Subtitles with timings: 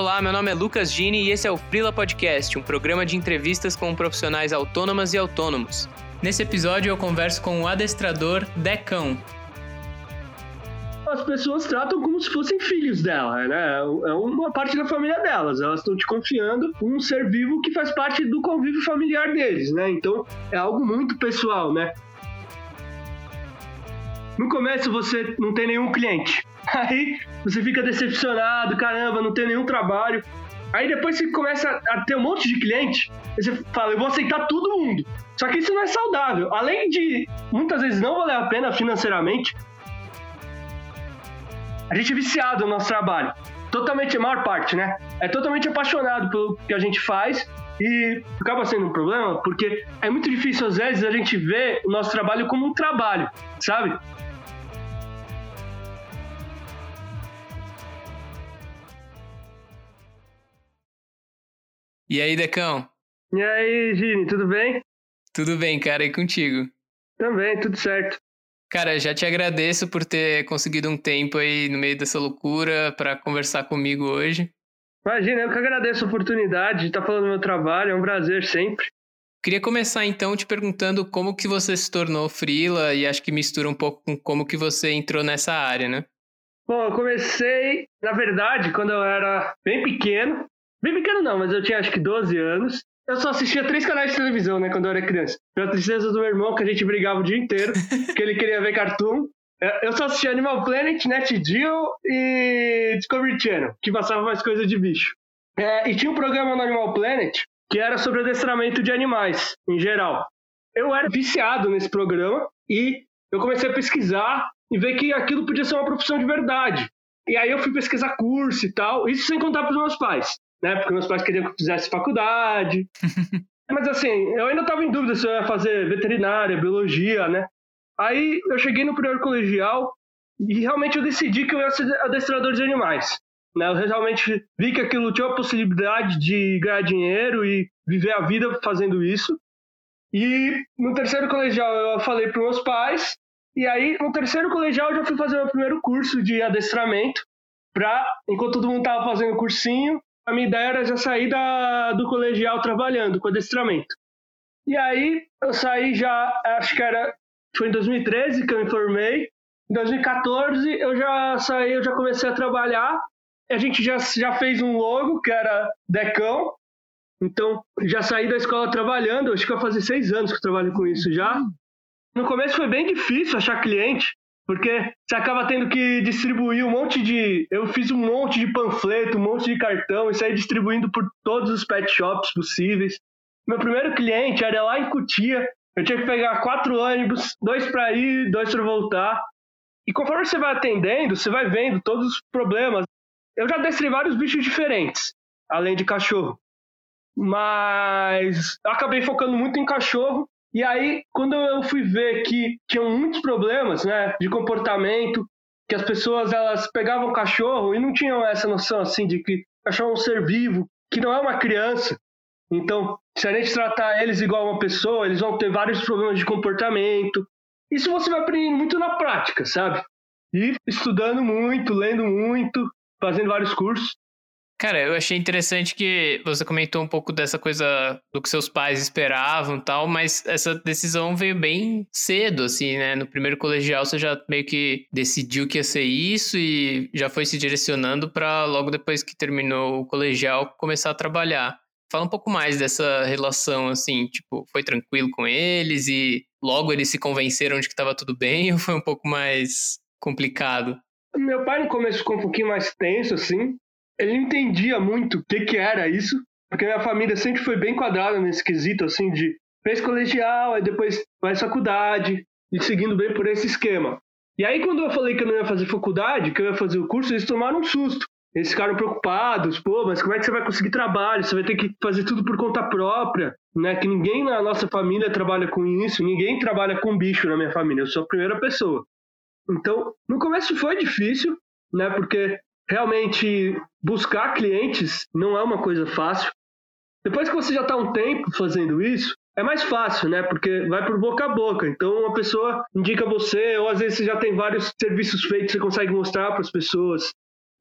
[0.00, 3.18] Olá, meu nome é Lucas Gini e esse é o Frila Podcast, um programa de
[3.18, 5.90] entrevistas com profissionais autônomas e autônomos.
[6.22, 9.18] Nesse episódio eu converso com o adestrador Decão.
[11.06, 13.76] As pessoas tratam como se fossem filhos dela, né?
[13.76, 15.60] É uma parte da família delas.
[15.60, 19.90] Elas estão te confiando um ser vivo que faz parte do convívio familiar deles, né?
[19.90, 21.92] Então é algo muito pessoal, né?
[24.38, 26.42] No começo você não tem nenhum cliente.
[26.66, 30.22] Aí você fica decepcionado, caramba, não tem nenhum trabalho.
[30.72, 34.46] Aí depois você começa a ter um monte de cliente, você fala, eu vou aceitar
[34.46, 35.04] todo mundo.
[35.36, 36.54] Só que isso não é saudável.
[36.54, 39.56] Além de muitas vezes não valer a pena financeiramente,
[41.90, 43.32] a gente é viciado no nosso trabalho.
[43.72, 44.96] Totalmente, a maior parte, né?
[45.20, 47.48] É totalmente apaixonado pelo que a gente faz
[47.80, 51.90] e acaba sendo um problema porque é muito difícil às vezes a gente ver o
[51.90, 53.98] nosso trabalho como um trabalho, sabe?
[62.10, 62.88] E aí, Decão?
[63.32, 64.80] E aí, Gini, tudo bem?
[65.32, 66.68] Tudo bem, cara, e contigo?
[67.16, 68.18] Também, tudo certo.
[68.68, 73.14] Cara, já te agradeço por ter conseguido um tempo aí no meio dessa loucura para
[73.14, 74.50] conversar comigo hoje.
[75.06, 78.42] Imagina, eu que agradeço a oportunidade de estar falando do meu trabalho, é um prazer
[78.42, 78.86] sempre.
[79.40, 83.68] Queria começar então te perguntando como que você se tornou frila e acho que mistura
[83.68, 86.04] um pouco com como que você entrou nessa área, né?
[86.66, 90.49] Bom, eu comecei, na verdade, quando eu era bem pequeno,
[90.82, 92.82] Bem pequeno não, mas eu tinha acho que 12 anos.
[93.06, 95.36] Eu só assistia três canais de televisão, né, quando eu era criança.
[95.54, 97.72] Pela tristeza do meu irmão, que a gente brigava o dia inteiro,
[98.16, 99.26] que ele queria ver cartoon.
[99.82, 104.78] Eu só assistia Animal Planet, Net Geo e Discovery Channel, que passava mais coisas de
[104.78, 105.14] bicho.
[105.58, 109.78] É, e tinha um programa no Animal Planet que era sobre adestramento de animais, em
[109.78, 110.26] geral.
[110.74, 115.64] Eu era viciado nesse programa e eu comecei a pesquisar e ver que aquilo podia
[115.64, 116.88] ser uma profissão de verdade.
[117.28, 120.36] E aí eu fui pesquisar curso e tal, isso sem contar para os meus pais
[120.62, 120.76] né?
[120.76, 122.86] Porque meus pais queriam que eu fizesse faculdade.
[123.70, 127.46] Mas assim, eu ainda estava em dúvida se eu ia fazer veterinária, biologia, né?
[127.98, 129.92] Aí eu cheguei no primeiro colegial
[130.40, 133.20] e realmente eu decidi que eu ia ser adestrador de animais.
[133.54, 133.68] Né?
[133.68, 138.58] Eu realmente vi que aquilo tinha a possibilidade de ganhar dinheiro e viver a vida
[138.62, 139.38] fazendo isso.
[140.12, 143.16] E no terceiro colegial eu falei para meus pais.
[143.54, 147.22] E aí no terceiro colegial eu já fui fazer meu primeiro curso de adestramento.
[147.72, 150.00] Pra, enquanto todo mundo tava fazendo cursinho,
[150.30, 153.94] a minha ideia era já sair da, do colegial trabalhando com adestramento.
[154.66, 157.14] E aí eu saí já, acho que era,
[157.56, 159.28] foi em 2013 que eu me formei.
[159.70, 163.00] Em 2014 eu já saí, eu já comecei a trabalhar.
[163.50, 166.54] A gente já, já fez um logo que era Decão.
[167.22, 169.32] Então já saí da escola trabalhando.
[169.32, 171.40] Acho que vai fazer seis anos que eu trabalho com isso já.
[172.14, 177.02] No começo foi bem difícil achar cliente, porque você acaba tendo que distribuir um monte
[177.02, 177.46] de.
[177.50, 181.50] Eu fiz um monte de panfleto, um monte de cartão e saí distribuindo por todos
[181.50, 182.98] os pet shops possíveis.
[183.46, 185.48] Meu primeiro cliente era lá em Cutia.
[185.76, 189.24] Eu tinha que pegar quatro ônibus, dois para ir, dois para voltar.
[189.86, 192.84] E conforme você vai atendendo, você vai vendo todos os problemas.
[193.36, 195.14] Eu já destrei vários bichos diferentes,
[195.48, 196.38] além de cachorro.
[197.16, 203.20] Mas acabei focando muito em cachorro e aí, quando eu fui ver que tinham muitos
[203.20, 205.24] problemas, né, de comportamento,
[205.68, 209.90] que as pessoas elas pegavam cachorro e não tinham essa noção assim de que cachorro
[209.90, 211.96] é um ser vivo, que não é uma criança.
[212.52, 216.24] Então, se a gente tratar eles igual uma pessoa, eles vão ter vários problemas de
[216.24, 217.24] comportamento.
[217.70, 219.80] Isso você vai aprendendo muito na prática, sabe?
[220.34, 222.68] E estudando muito, lendo muito,
[223.00, 223.96] fazendo vários cursos.
[224.60, 228.82] Cara, eu achei interessante que você comentou um pouco dessa coisa do que seus pais
[228.82, 232.94] esperavam e tal, mas essa decisão veio bem cedo, assim, né?
[232.94, 237.24] No primeiro colegial você já meio que decidiu que ia ser isso e já foi
[237.24, 241.58] se direcionando para logo depois que terminou o colegial começar a trabalhar.
[241.90, 246.90] Fala um pouco mais dessa relação, assim, tipo, foi tranquilo com eles e logo eles
[246.90, 250.76] se convenceram de que estava tudo bem ou foi um pouco mais complicado?
[251.16, 253.56] Meu pai no começo ficou um pouquinho mais tenso, assim,
[254.00, 256.16] ele entendia muito o que, que era isso,
[256.50, 261.04] porque minha família sempre foi bem quadrada nesse quesito, assim, de fez colegial, aí depois
[261.20, 264.00] faz faculdade, e seguindo bem por esse esquema.
[264.38, 266.78] E aí, quando eu falei que eu não ia fazer faculdade, que eu ia fazer
[266.78, 268.06] o curso, eles tomaram um susto.
[268.34, 271.22] Eles ficaram preocupados, pô, mas como é que você vai conseguir trabalho?
[271.22, 273.74] Você vai ter que fazer tudo por conta própria, né?
[273.74, 277.82] Que ninguém na nossa família trabalha com isso, ninguém trabalha com bicho na minha família,
[277.82, 278.84] eu sou a primeira pessoa.
[279.50, 281.36] Então, no começo foi difícil,
[281.72, 281.90] né?
[281.90, 282.38] Porque
[282.70, 286.30] realmente buscar clientes não é uma coisa fácil.
[287.04, 290.22] Depois que você já está um tempo fazendo isso, é mais fácil, né?
[290.22, 291.66] Porque vai por boca a boca.
[291.66, 295.58] Então, uma pessoa indica você, ou às vezes você já tem vários serviços feitos, você
[295.58, 297.10] consegue mostrar para as pessoas.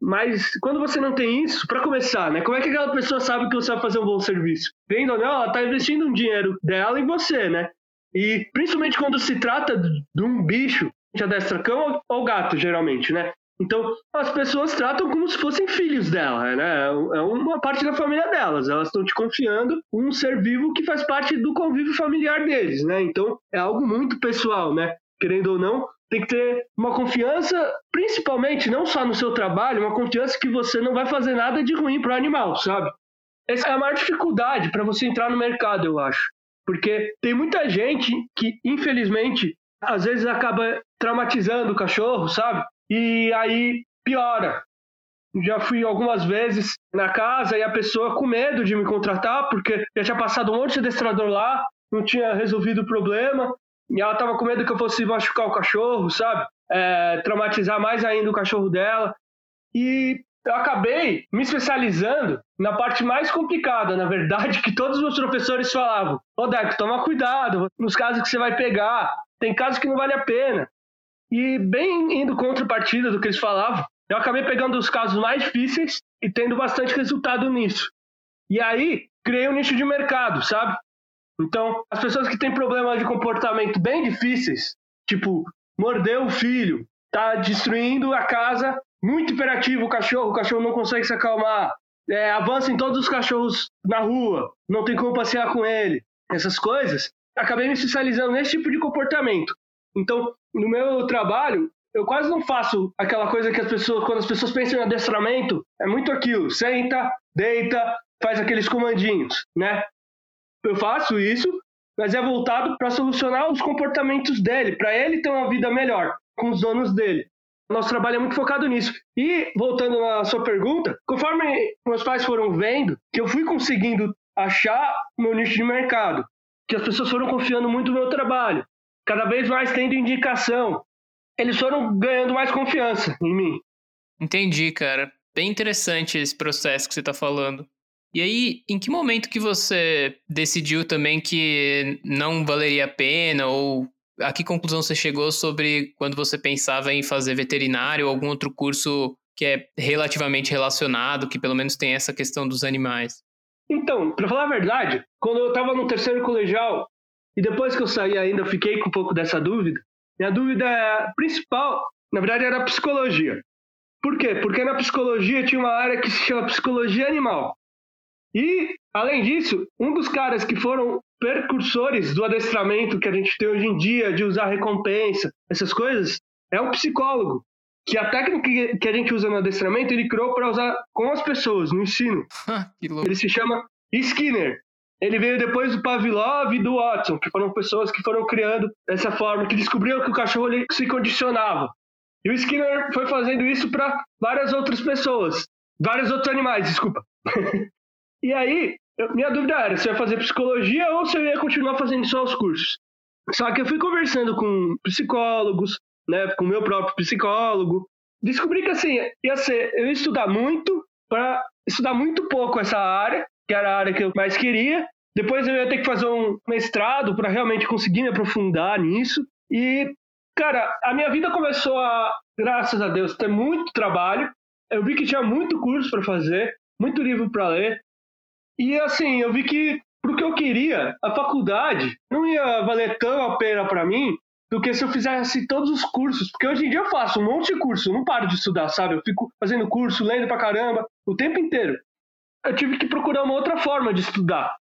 [0.02, 2.42] Mas quando você não tem isso, para começar, né?
[2.42, 4.72] Como é que aquela pessoa sabe que você vai fazer um bom serviço?
[4.90, 7.70] Vendo ou não, ela tá investindo um dinheiro dela em você, né?
[8.14, 13.34] E principalmente quando se trata de um bicho, de adestra cão ou gato, geralmente, né?
[13.62, 16.86] Então, as pessoas tratam como se fossem filhos dela, né?
[16.86, 18.70] É uma parte da família delas.
[18.70, 23.02] Elas estão te confiando um ser vivo que faz parte do convívio familiar deles, né?
[23.02, 24.96] Então, é algo muito pessoal, né?
[25.20, 29.94] Querendo ou não, tem que ter uma confiança, principalmente não só no seu trabalho, uma
[29.94, 32.90] confiança que você não vai fazer nada de ruim para o animal, sabe?
[33.48, 36.32] Essa é a maior dificuldade para você entrar no mercado, eu acho.
[36.66, 42.64] Porque tem muita gente que, infelizmente, às vezes acaba traumatizando o cachorro, sabe?
[42.90, 44.64] E aí piora.
[45.44, 49.84] Já fui algumas vezes na casa e a pessoa com medo de me contratar, porque
[49.96, 53.54] já tinha passado um monte de adestrador lá, não tinha resolvido o problema,
[53.90, 56.48] e ela tava com medo que eu fosse machucar o cachorro, sabe?
[56.72, 59.16] É, traumatizar mais ainda o cachorro dela.
[59.74, 65.72] E eu acabei me especializando na parte mais complicada, na verdade, que todos os professores
[65.72, 66.20] falavam.
[66.38, 69.14] Ô, Deco, toma cuidado nos casos que você vai pegar.
[69.40, 70.68] Tem casos que não vale a pena.
[71.32, 75.44] E bem indo contra partida do que eles falavam, eu acabei pegando os casos mais
[75.44, 77.92] difíceis e tendo bastante resultado nisso.
[78.50, 80.76] E aí, criei um nicho de mercado, sabe?
[81.40, 84.76] Então, as pessoas que têm problemas de comportamento bem difíceis,
[85.08, 85.44] tipo,
[85.80, 91.06] mordeu o filho, tá destruindo a casa, muito imperativo o cachorro, o cachorro não consegue
[91.06, 91.74] se acalmar,
[92.10, 96.60] é, avança em todos os cachorros na rua, não tem como passear com ele, essas
[96.60, 99.56] coisas, acabei me especializando nesse tipo de comportamento.
[99.96, 104.26] Então, no meu trabalho, eu quase não faço aquela coisa que as pessoas, quando as
[104.26, 109.84] pessoas pensam em adestramento, é muito aquilo: senta, deita, faz aqueles comandinhos, né?
[110.64, 111.48] Eu faço isso,
[111.98, 116.50] mas é voltado para solucionar os comportamentos dele, para ele ter uma vida melhor com
[116.50, 117.28] os donos dele.
[117.72, 118.94] Nosso trabalho é muito focado nisso.
[119.16, 124.96] E, voltando à sua pergunta, conforme meus pais foram vendo que eu fui conseguindo achar
[125.18, 126.26] meu nicho de mercado,
[126.68, 128.66] que as pessoas foram confiando muito no meu trabalho,
[129.10, 130.84] cada vez mais tendo indicação.
[131.36, 133.60] Eles foram ganhando mais confiança em mim.
[134.22, 135.12] Entendi, cara.
[135.36, 137.66] Bem interessante esse processo que você está falando.
[138.14, 143.88] E aí, em que momento que você decidiu também que não valeria a pena ou
[144.22, 148.54] a que conclusão você chegou sobre quando você pensava em fazer veterinário ou algum outro
[148.54, 153.24] curso que é relativamente relacionado, que pelo menos tem essa questão dos animais?
[153.72, 156.88] Então, para falar a verdade, quando eu estava no terceiro colegial,
[157.40, 159.80] e depois que eu saí ainda, eu fiquei com um pouco dessa dúvida.
[160.20, 163.42] Minha dúvida principal, na verdade, era a psicologia.
[164.04, 164.36] Por quê?
[164.36, 167.56] Porque na psicologia tinha uma área que se chama psicologia animal.
[168.36, 173.48] E, além disso, um dos caras que foram percursores do adestramento que a gente tem
[173.48, 176.20] hoje em dia, de usar recompensa, essas coisas,
[176.52, 177.46] é um psicólogo.
[177.88, 181.22] Que a técnica que a gente usa no adestramento, ele criou para usar com as
[181.22, 182.28] pessoas, no ensino.
[182.82, 184.60] ele se chama Skinner.
[185.02, 189.12] Ele veio depois do Pavlov e do Watson, que foram pessoas que foram criando dessa
[189.12, 191.72] forma, que descobriram que o cachorro se condicionava.
[192.26, 195.48] E o Skinner foi fazendo isso para várias outras pessoas,
[195.80, 197.02] vários outros animais, desculpa.
[198.22, 198.76] e aí,
[199.14, 202.24] minha dúvida era se eu ia fazer psicologia ou se eu ia continuar fazendo só
[202.24, 202.78] os cursos.
[203.34, 205.80] Só que eu fui conversando com psicólogos,
[206.10, 207.88] né, com meu próprio psicólogo,
[208.22, 213.54] descobri que assim, ia ser, eu estudar muito para estudar muito pouco essa área que
[213.56, 214.88] era a área que eu mais queria.
[215.18, 219.26] Depois eu ia ter que fazer um mestrado para realmente conseguir me aprofundar nisso.
[219.52, 219.92] E,
[220.38, 224.32] cara, a minha vida começou a, graças a Deus, ter muito trabalho.
[224.72, 227.82] Eu vi que tinha muito curso para fazer, muito livro para ler.
[228.60, 233.32] E, assim, eu vi que, pro que eu queria, a faculdade não ia valer tão
[233.32, 234.16] a pena para mim
[234.52, 236.30] do que se eu fizesse todos os cursos.
[236.32, 238.94] Porque hoje em dia eu faço um monte de curso, não paro de estudar, sabe?
[238.94, 241.76] Eu fico fazendo curso, lendo pra caramba, o tempo inteiro
[242.46, 244.56] eu tive que procurar uma outra forma de estudar.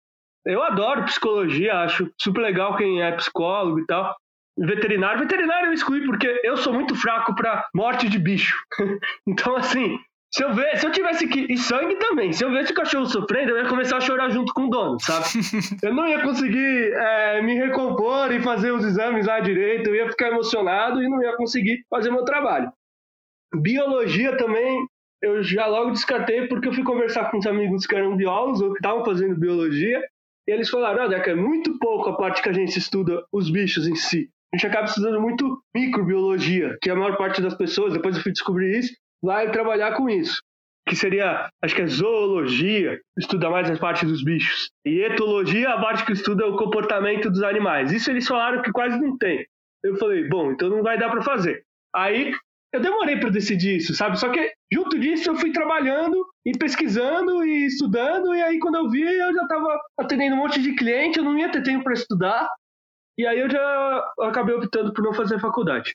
[0.47, 4.15] Eu adoro psicologia, acho super legal quem é psicólogo e tal.
[4.57, 8.57] Veterinário, veterinário eu excluí porque eu sou muito fraco para morte de bicho.
[9.27, 9.99] então, assim,
[10.33, 11.53] se eu ver, se eu tivesse que.
[11.53, 12.33] E sangue também.
[12.33, 15.01] Se eu visse o cachorro sofrendo, eu ia começar a chorar junto com o dono,
[15.01, 15.27] sabe?
[15.83, 20.11] eu não ia conseguir é, me recompor e fazer os exames lá direito, eu ia
[20.11, 22.71] ficar emocionado e não ia conseguir fazer meu trabalho.
[23.55, 24.87] Biologia também
[25.25, 28.73] eu já logo descartei porque eu fui conversar com uns amigos que eram biólogos ou
[28.73, 30.03] que estavam fazendo biologia,
[30.47, 33.89] e eles falaram, Deca, é muito pouco a parte que a gente estuda os bichos
[33.89, 34.29] em si.
[34.53, 38.33] A gente acaba estudando muito microbiologia, que a maior parte das pessoas, depois eu fui
[38.33, 40.41] descobrir isso, vai trabalhar com isso.
[40.87, 44.71] Que seria, acho que é zoologia, estuda mais a parte dos bichos.
[44.85, 47.91] E etologia, a parte que estuda o comportamento dos animais.
[47.91, 49.47] Isso eles falaram que quase não tem.
[49.83, 51.65] Eu falei, bom, então não vai dar para fazer.
[51.95, 52.35] Aí
[52.75, 54.19] eu demorei para decidir isso, sabe?
[54.19, 58.91] Só que junto disso eu fui trabalhando e pesquisando e estudando, e aí quando eu
[58.91, 61.93] vi, eu já estava atendendo um monte de cliente, eu não ia ter tempo para
[61.93, 62.49] estudar,
[63.17, 65.95] e aí eu já acabei optando por não fazer faculdade.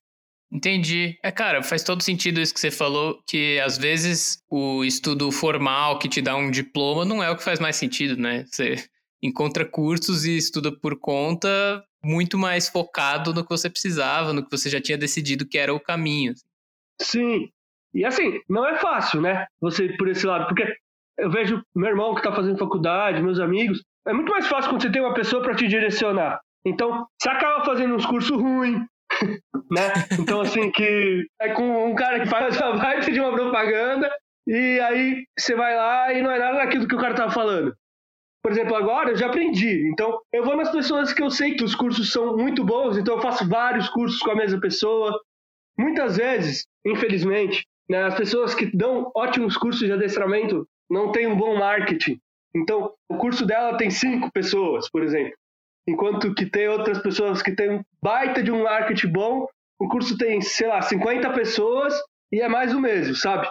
[0.50, 1.19] Entendi.
[1.21, 6.00] É, cara, faz todo sentido isso que você falou, que às vezes o estudo formal
[6.00, 8.45] que te dá um diploma não é o que faz mais sentido, né?
[8.48, 8.81] Você
[9.21, 14.50] encontra cursos e estuda por conta muito mais focado no que você precisava, no que
[14.50, 16.33] você já tinha decidido que era o caminho.
[17.01, 17.50] Sim.
[17.94, 19.48] E assim, não é fácil, né?
[19.62, 20.65] Você ir por esse lado, porque
[21.18, 23.84] eu vejo meu irmão que está fazendo faculdade, meus amigos.
[24.08, 26.39] É muito mais fácil quando você tem uma pessoa para te direcionar.
[26.65, 28.82] Então, você acaba fazendo uns cursos ruins,
[29.72, 29.94] né?
[30.20, 34.10] Então, assim, que é com um cara que faz a baita de uma propaganda
[34.48, 37.74] e aí você vai lá e não é nada daquilo que o cara tava falando.
[38.41, 39.89] Por exemplo, agora eu já aprendi.
[39.91, 43.15] Então, eu vou nas pessoas que eu sei que os cursos são muito bons, então
[43.15, 45.20] eu faço vários cursos com a mesma pessoa.
[45.79, 51.38] Muitas vezes, infelizmente, né, as pessoas que dão ótimos cursos de adestramento não têm um
[51.38, 52.19] bom marketing.
[52.53, 55.33] Então, o curso dela tem cinco pessoas, por exemplo.
[55.88, 59.48] Enquanto que tem outras pessoas que têm um baita de um marketing bom,
[59.79, 61.93] o curso tem, sei lá, 50 pessoas
[62.29, 63.50] e é mais o mesmo, sabe?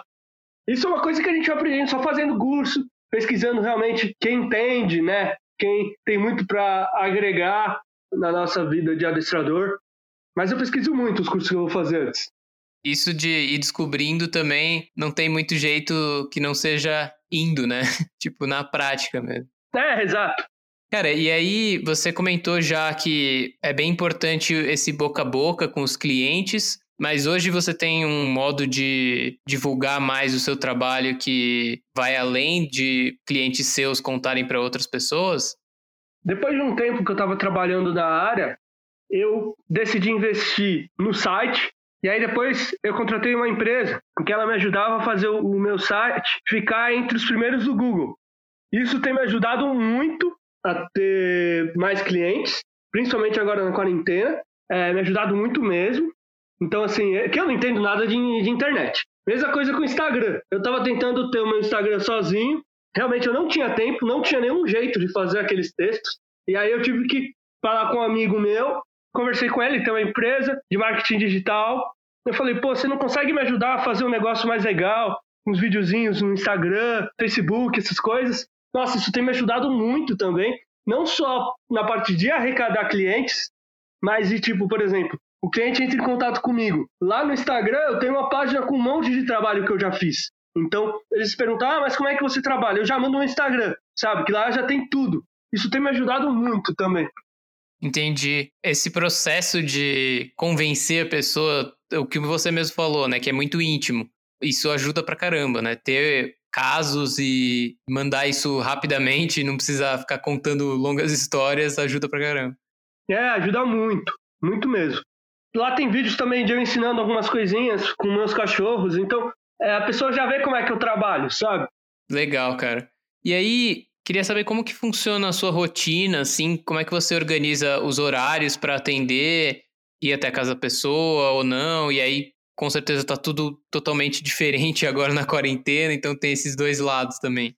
[0.67, 4.43] Isso é uma coisa que a gente vai aprendendo só fazendo curso, pesquisando realmente quem
[4.43, 5.35] entende, né?
[5.57, 7.81] Quem tem muito para agregar
[8.13, 9.79] na nossa vida de adestrador.
[10.39, 12.31] Mas eu pesquiso muito os cursos que eu vou fazer antes.
[12.81, 17.81] Isso de ir descobrindo também não tem muito jeito que não seja indo, né?
[18.17, 19.49] tipo, na prática mesmo.
[19.75, 20.41] É, exato.
[20.89, 25.81] Cara, e aí você comentou já que é bem importante esse boca a boca com
[25.81, 31.81] os clientes, mas hoje você tem um modo de divulgar mais o seu trabalho que
[31.93, 35.57] vai além de clientes seus contarem para outras pessoas?
[36.23, 38.57] Depois de um tempo que eu estava trabalhando na área,
[39.09, 44.53] eu decidi investir no site e aí depois eu contratei uma empresa que ela me
[44.53, 48.17] ajudava a fazer o meu site ficar entre os primeiros do Google.
[48.71, 50.33] Isso tem me ajudado muito
[50.65, 52.61] a ter mais clientes,
[52.91, 54.41] principalmente agora na quarentena.
[54.71, 56.11] É, me ajudado muito mesmo.
[56.61, 59.03] Então, assim, é que eu não entendo nada de, de internet.
[59.27, 60.39] Mesma coisa com o Instagram.
[60.51, 62.61] Eu estava tentando ter o meu Instagram sozinho.
[62.95, 66.17] Realmente eu não tinha tempo, não tinha nenhum jeito de fazer aqueles textos.
[66.47, 68.81] E aí eu tive que falar com um amigo meu
[69.13, 71.93] conversei com ele, tem uma empresa de marketing digital.
[72.25, 75.19] Eu falei, pô, você não consegue me ajudar a fazer um negócio mais legal?
[75.47, 78.47] Uns videozinhos no Instagram, Facebook, essas coisas.
[78.73, 80.57] Nossa, isso tem me ajudado muito também.
[80.85, 83.49] Não só na parte de arrecadar clientes,
[84.03, 86.87] mas de tipo, por exemplo, o cliente entra em contato comigo.
[87.01, 89.91] Lá no Instagram eu tenho uma página com um monte de trabalho que eu já
[89.91, 90.31] fiz.
[90.57, 92.79] Então, eles perguntam, ah, mas como é que você trabalha?
[92.79, 94.25] Eu já mando no Instagram, sabe?
[94.25, 95.23] Que lá já tem tudo.
[95.53, 97.07] Isso tem me ajudado muito também.
[97.81, 98.51] Entendi.
[98.63, 103.19] Esse processo de convencer a pessoa, o que você mesmo falou, né?
[103.19, 104.09] Que é muito íntimo.
[104.41, 105.75] Isso ajuda pra caramba, né?
[105.75, 112.55] Ter casos e mandar isso rapidamente, não precisar ficar contando longas histórias, ajuda pra caramba.
[113.09, 114.13] É, ajuda muito.
[114.41, 115.01] Muito mesmo.
[115.55, 119.31] Lá tem vídeos também de eu ensinando algumas coisinhas com meus cachorros, então
[119.61, 121.67] é, a pessoa já vê como é que eu trabalho, sabe?
[122.09, 122.89] Legal, cara.
[123.23, 127.13] E aí, Queria saber como que funciona a sua rotina, assim, como é que você
[127.13, 129.61] organiza os horários para atender,
[130.01, 134.23] ir até a casa da pessoa ou não, e aí com certeza tá tudo totalmente
[134.25, 137.55] diferente agora na quarentena, então tem esses dois lados também.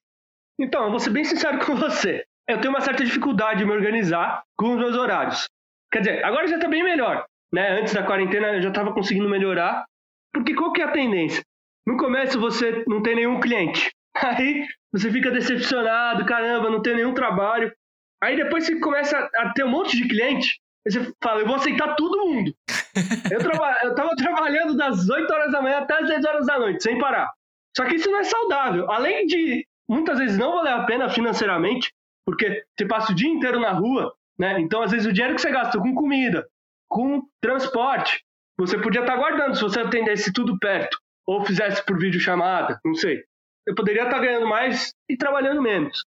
[0.59, 2.25] Então, eu vou ser bem sincero com você.
[2.49, 5.47] Eu tenho uma certa dificuldade em me organizar com os meus horários.
[5.89, 7.79] Quer dizer, agora já tá bem melhor, né?
[7.79, 9.85] Antes da quarentena eu já tava conseguindo melhorar.
[10.33, 11.41] Porque qual que é a tendência?
[11.87, 13.89] No começo você não tem nenhum cliente.
[14.13, 17.71] Aí você fica decepcionado, caramba, não tem nenhum trabalho.
[18.21, 21.95] Aí depois você começa a ter um monte de cliente, você fala, eu vou aceitar
[21.95, 22.53] todo mundo.
[23.31, 26.59] eu, traba eu tava trabalhando das 8 horas da manhã até as 10 horas da
[26.59, 27.31] noite, sem parar.
[27.75, 28.91] Só que isso não é saudável.
[28.91, 31.91] Além de muitas vezes não valer a pena financeiramente,
[32.25, 34.59] porque você passa o dia inteiro na rua, né?
[34.59, 36.45] Então, às vezes, o dinheiro que você gasta com comida,
[36.89, 38.23] com transporte,
[38.57, 43.23] você podia estar guardando se você atendesse tudo perto, ou fizesse por videochamada, não sei
[43.67, 46.03] eu poderia estar ganhando mais e trabalhando menos.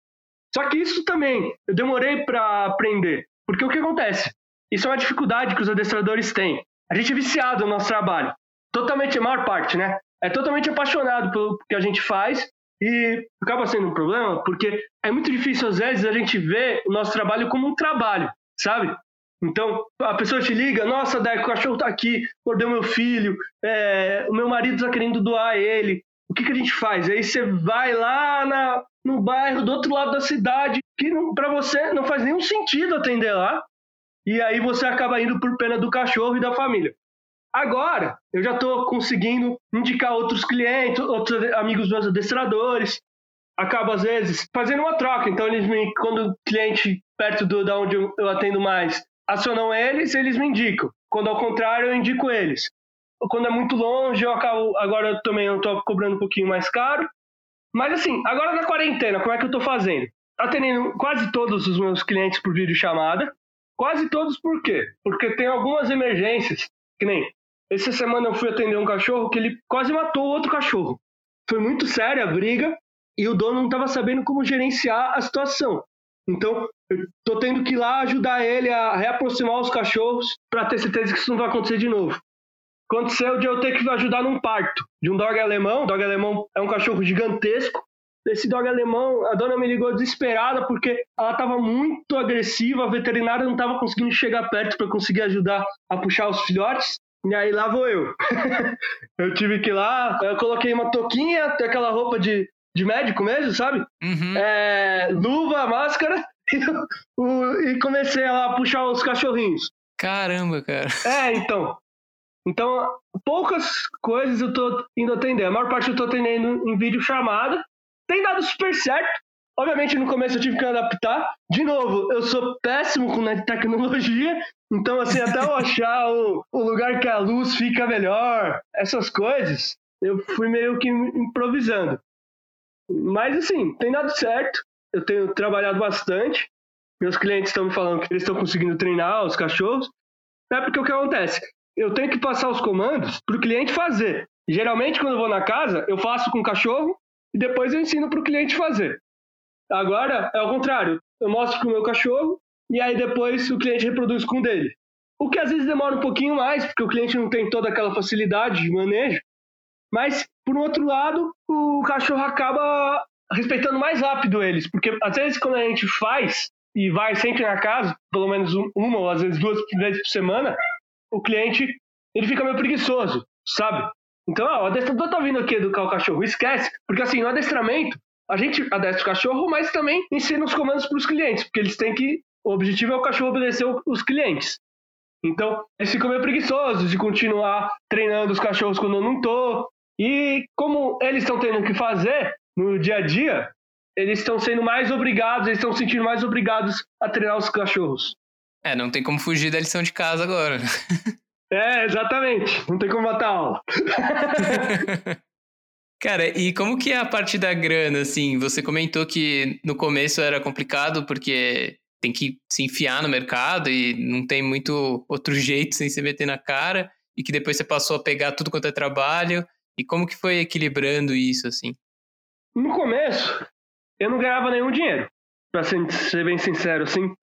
[0.54, 4.30] Só que isso também eu demorei para aprender, porque o que acontece?
[4.72, 6.64] Isso é uma dificuldade que os adestradores têm.
[6.90, 8.34] A gente é viciado no nosso trabalho,
[8.72, 9.98] totalmente, a maior parte, né?
[10.22, 12.48] É totalmente apaixonado pelo que a gente faz
[12.82, 16.92] e acaba sendo um problema porque é muito difícil às vezes a gente ver o
[16.92, 18.94] nosso trabalho como um trabalho, sabe?
[19.42, 24.26] Então, a pessoa te liga, nossa, Deco, o cachorro tá aqui, mordeu meu filho, é,
[24.28, 27.08] o meu marido tá querendo doar ele, o que, que a gente faz?
[27.08, 31.92] Aí você vai lá na, no bairro do outro lado da cidade, que para você
[31.92, 33.62] não faz nenhum sentido atender lá,
[34.26, 36.94] e aí você acaba indo por pena do cachorro e da família.
[37.54, 43.00] Agora, eu já estou conseguindo indicar outros clientes, outros amigos meus adestradores.
[43.56, 45.30] Acabo, às vezes, fazendo uma troca.
[45.30, 50.14] Então, eles me, quando o cliente perto do, da onde eu atendo mais acionam eles,
[50.14, 50.90] eles me indicam.
[51.08, 52.70] Quando ao contrário, eu indico eles.
[53.28, 54.76] Quando é muito longe, eu acabo.
[54.78, 57.08] Agora eu também estou cobrando um pouquinho mais caro.
[57.74, 60.06] Mas assim, agora na quarentena, como é que eu estou fazendo?
[60.38, 63.32] Atendendo quase todos os meus clientes por videochamada.
[63.76, 64.86] Quase todos por quê?
[65.02, 67.28] Porque tem algumas emergências, que nem
[67.70, 71.00] essa semana eu fui atender um cachorro que ele quase matou outro cachorro.
[71.48, 72.76] Foi muito séria a briga
[73.18, 75.82] e o dono não estava sabendo como gerenciar a situação.
[76.28, 80.78] Então, eu tô tendo que ir lá ajudar ele a reaproximar os cachorros para ter
[80.78, 82.18] certeza que isso não vai acontecer de novo.
[82.94, 85.82] Aconteceu de eu ter que ajudar num parto de um dog alemão.
[85.82, 87.82] O dog alemão é um cachorro gigantesco.
[88.26, 93.44] Esse dog alemão, a dona me ligou desesperada porque ela estava muito agressiva, a veterinária
[93.44, 96.98] não estava conseguindo chegar perto para conseguir ajudar a puxar os filhotes.
[97.26, 98.14] E aí lá vou eu.
[99.18, 103.52] eu tive que ir lá, eu coloquei uma touquinha, aquela roupa de, de médico mesmo,
[103.52, 103.84] sabe?
[104.02, 104.36] Uhum.
[104.36, 109.70] É, luva, máscara, e, e comecei a lá puxar os cachorrinhos.
[109.98, 110.88] Caramba, cara.
[111.04, 111.76] É, então.
[112.46, 115.44] Então, poucas coisas eu tô indo atender.
[115.44, 117.64] A maior parte eu tô atendendo em vídeo chamada.
[118.06, 119.20] Tem dado super certo.
[119.56, 121.34] Obviamente, no começo eu tive que adaptar.
[121.50, 124.38] De novo, eu sou péssimo com tecnologia.
[124.72, 129.76] Então, assim, até eu achar o, o lugar que a luz fica melhor, essas coisas,
[130.02, 132.00] eu fui meio que improvisando.
[132.90, 134.60] Mas, assim, tem dado certo.
[134.92, 136.48] Eu tenho trabalhado bastante.
[137.00, 139.88] Meus clientes estão me falando que eles estão conseguindo treinar os cachorros.
[140.52, 141.40] É porque o que acontece?
[141.76, 144.28] Eu tenho que passar os comandos para o cliente fazer.
[144.48, 146.96] Geralmente, quando eu vou na casa, eu faço com o cachorro
[147.34, 149.00] e depois eu ensino para o cliente fazer.
[149.70, 151.00] Agora é o contrário.
[151.20, 152.38] Eu mostro para o meu cachorro
[152.70, 154.74] e aí depois o cliente reproduz com o dele.
[155.18, 157.94] O que às vezes demora um pouquinho mais, porque o cliente não tem toda aquela
[157.94, 159.20] facilidade de manejo.
[159.92, 164.68] Mas, por outro lado, o cachorro acaba respeitando mais rápido eles.
[164.70, 168.98] Porque às vezes quando a gente faz e vai sempre na casa, pelo menos uma
[168.98, 170.56] ou às vezes duas vezes por semana,
[171.14, 171.66] o cliente
[172.14, 173.90] ele fica meio preguiçoso, sabe?
[174.28, 176.70] Então, ó, o adestrador tá vindo aqui educar o cachorro, esquece.
[176.86, 177.98] Porque assim, no adestramento,
[178.30, 181.76] a gente adestra o cachorro, mas também ensina os comandos para os clientes, porque eles
[181.76, 182.22] têm que.
[182.46, 184.58] O objetivo é o cachorro obedecer os clientes.
[185.24, 189.66] Então, eles ficam meio preguiçosos de continuar treinando os cachorros quando eu não tô.
[189.98, 193.50] E como eles estão tendo que fazer no dia a dia,
[193.96, 198.14] eles estão sendo mais obrigados, eles estão se sentindo mais obrigados a treinar os cachorros.
[198.64, 200.58] É, não tem como fugir da lição de casa agora.
[201.52, 202.68] é, exatamente.
[202.68, 203.60] Não tem como matar aula.
[206.00, 208.38] Cara, e como que é a parte da grana, assim?
[208.38, 213.94] Você comentou que no começo era complicado porque tem que se enfiar no mercado e
[213.94, 217.96] não tem muito outro jeito sem se meter na cara, e que depois você passou
[217.96, 219.46] a pegar tudo quanto é trabalho.
[219.78, 221.74] E como que foi equilibrando isso, assim?
[222.54, 223.44] No começo,
[223.98, 225.08] eu não ganhava nenhum dinheiro,
[225.62, 227.14] ser, ser bem sincero, assim.